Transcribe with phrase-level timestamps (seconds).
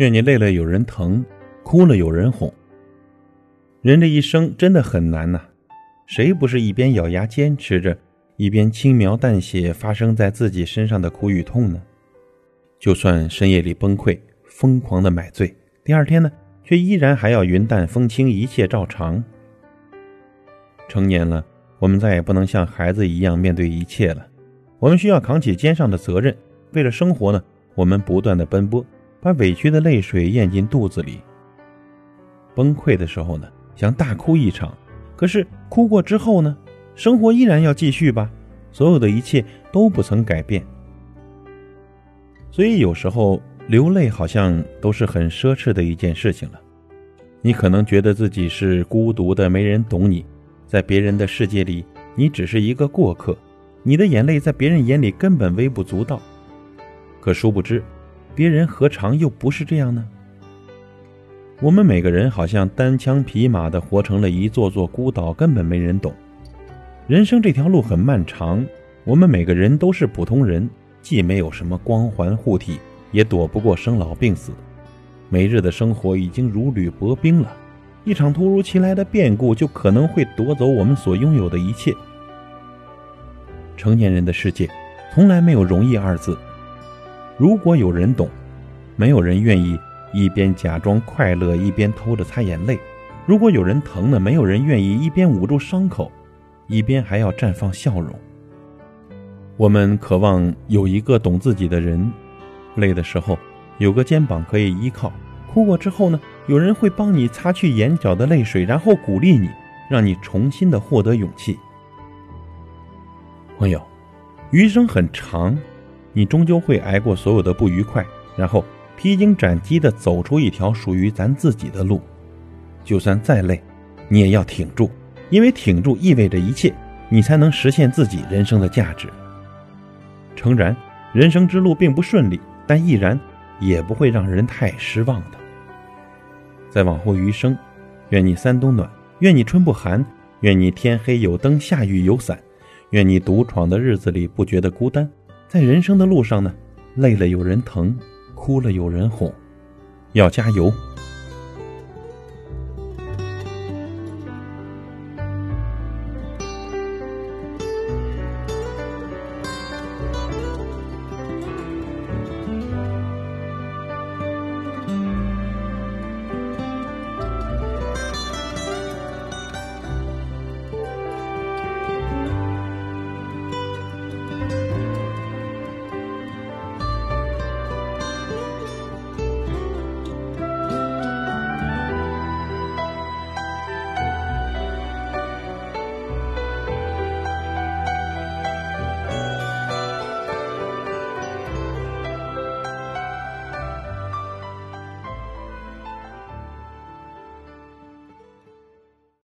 [0.00, 1.22] 愿你累了有人疼，
[1.62, 2.50] 哭了有人哄。
[3.82, 5.42] 人这一生真的很难呐，
[6.06, 7.98] 谁不是一边咬牙坚持着，
[8.38, 11.82] 一边轻描淡写发生在自己身上的苦与痛呢？
[12.78, 16.32] 就算深夜里崩溃，疯狂的买醉，第二天呢，
[16.64, 19.22] 却依然还要云淡风轻，一切照常。
[20.88, 21.44] 成年了，
[21.78, 24.26] 我们再也不能像孩子一样面对一切了。
[24.78, 26.34] 我们需要扛起肩上的责任，
[26.72, 28.82] 为了生活呢，我们不断的奔波，
[29.20, 31.20] 把委屈的泪水咽进肚子里。
[32.54, 34.76] 崩溃的时候呢，想大哭一场，
[35.16, 36.56] 可是哭过之后呢，
[36.94, 38.30] 生活依然要继续吧，
[38.72, 40.64] 所有的一切都不曾改变。
[42.50, 46.60] 所以有时候流泪好像都是很奢侈的一件事情了。
[47.42, 50.26] 你可能觉得自己是孤独的，没人懂你，
[50.66, 51.84] 在别人的世界里，
[52.14, 53.36] 你只是一个过客。
[53.82, 56.20] 你的眼泪在别人眼里根本微不足道，
[57.18, 57.82] 可殊不知，
[58.34, 60.06] 别人何尝又不是这样呢？
[61.60, 66.14] 我们每个人好像单枪匹马的活成了一座座孤岛，根本没人懂。
[67.06, 68.64] 人生这条路很漫长，
[69.04, 70.70] 我们每个人都是普通人，
[71.02, 72.78] 既没有什么光环护体，
[73.12, 74.52] 也躲不过生老病死。
[75.28, 77.52] 每日的生活已经如履薄冰了，
[78.04, 81.94] 一场突如其来的变故就可能会夺走我们所拥有的一切。
[83.76, 84.70] 成年人的世界，
[85.12, 86.38] 从来没有容易二字。
[87.40, 88.28] 如果有人懂，
[88.96, 89.78] 没有人愿意
[90.12, 92.76] 一边假装快乐，一边偷着擦眼泪；
[93.24, 96.12] 如果有人疼呢，没有人愿意一边捂住伤口，
[96.66, 98.14] 一边还要绽放笑容。
[99.56, 102.12] 我们渴望有一个懂自己的人，
[102.74, 103.38] 累的时候
[103.78, 105.10] 有个肩膀可以依靠；
[105.50, 109.48] 哭过之后呢，有人会帮你擦去眼角的泪水，然后鼓励你，
[109.88, 111.58] 让你重新的获得勇气。
[113.56, 113.80] 朋友，
[114.50, 115.56] 余生很长，
[116.12, 118.04] 你终究会挨过所有的不愉快，
[118.36, 118.64] 然后
[118.96, 122.00] 披荆斩棘的走出一条属于咱自己的路。
[122.84, 123.62] 就算再累，
[124.08, 124.90] 你也要挺住，
[125.28, 126.74] 因为挺住意味着一切，
[127.08, 129.08] 你才能实现自己人生的价值。
[130.34, 130.74] 诚然，
[131.12, 133.18] 人生之路并不顺利，但毅然
[133.60, 135.38] 也不会让人太失望的。
[136.70, 137.56] 在往后余生，
[138.08, 140.04] 愿你三冬暖，愿你春不寒，
[140.40, 142.38] 愿你天黑有灯，下雨有伞。
[142.90, 145.08] 愿你独闯的日子里不觉得孤单，
[145.50, 146.54] 在人生的路上呢，
[146.94, 147.98] 累了有人疼，
[148.36, 149.34] 哭了有人哄，
[150.12, 150.72] 要加油，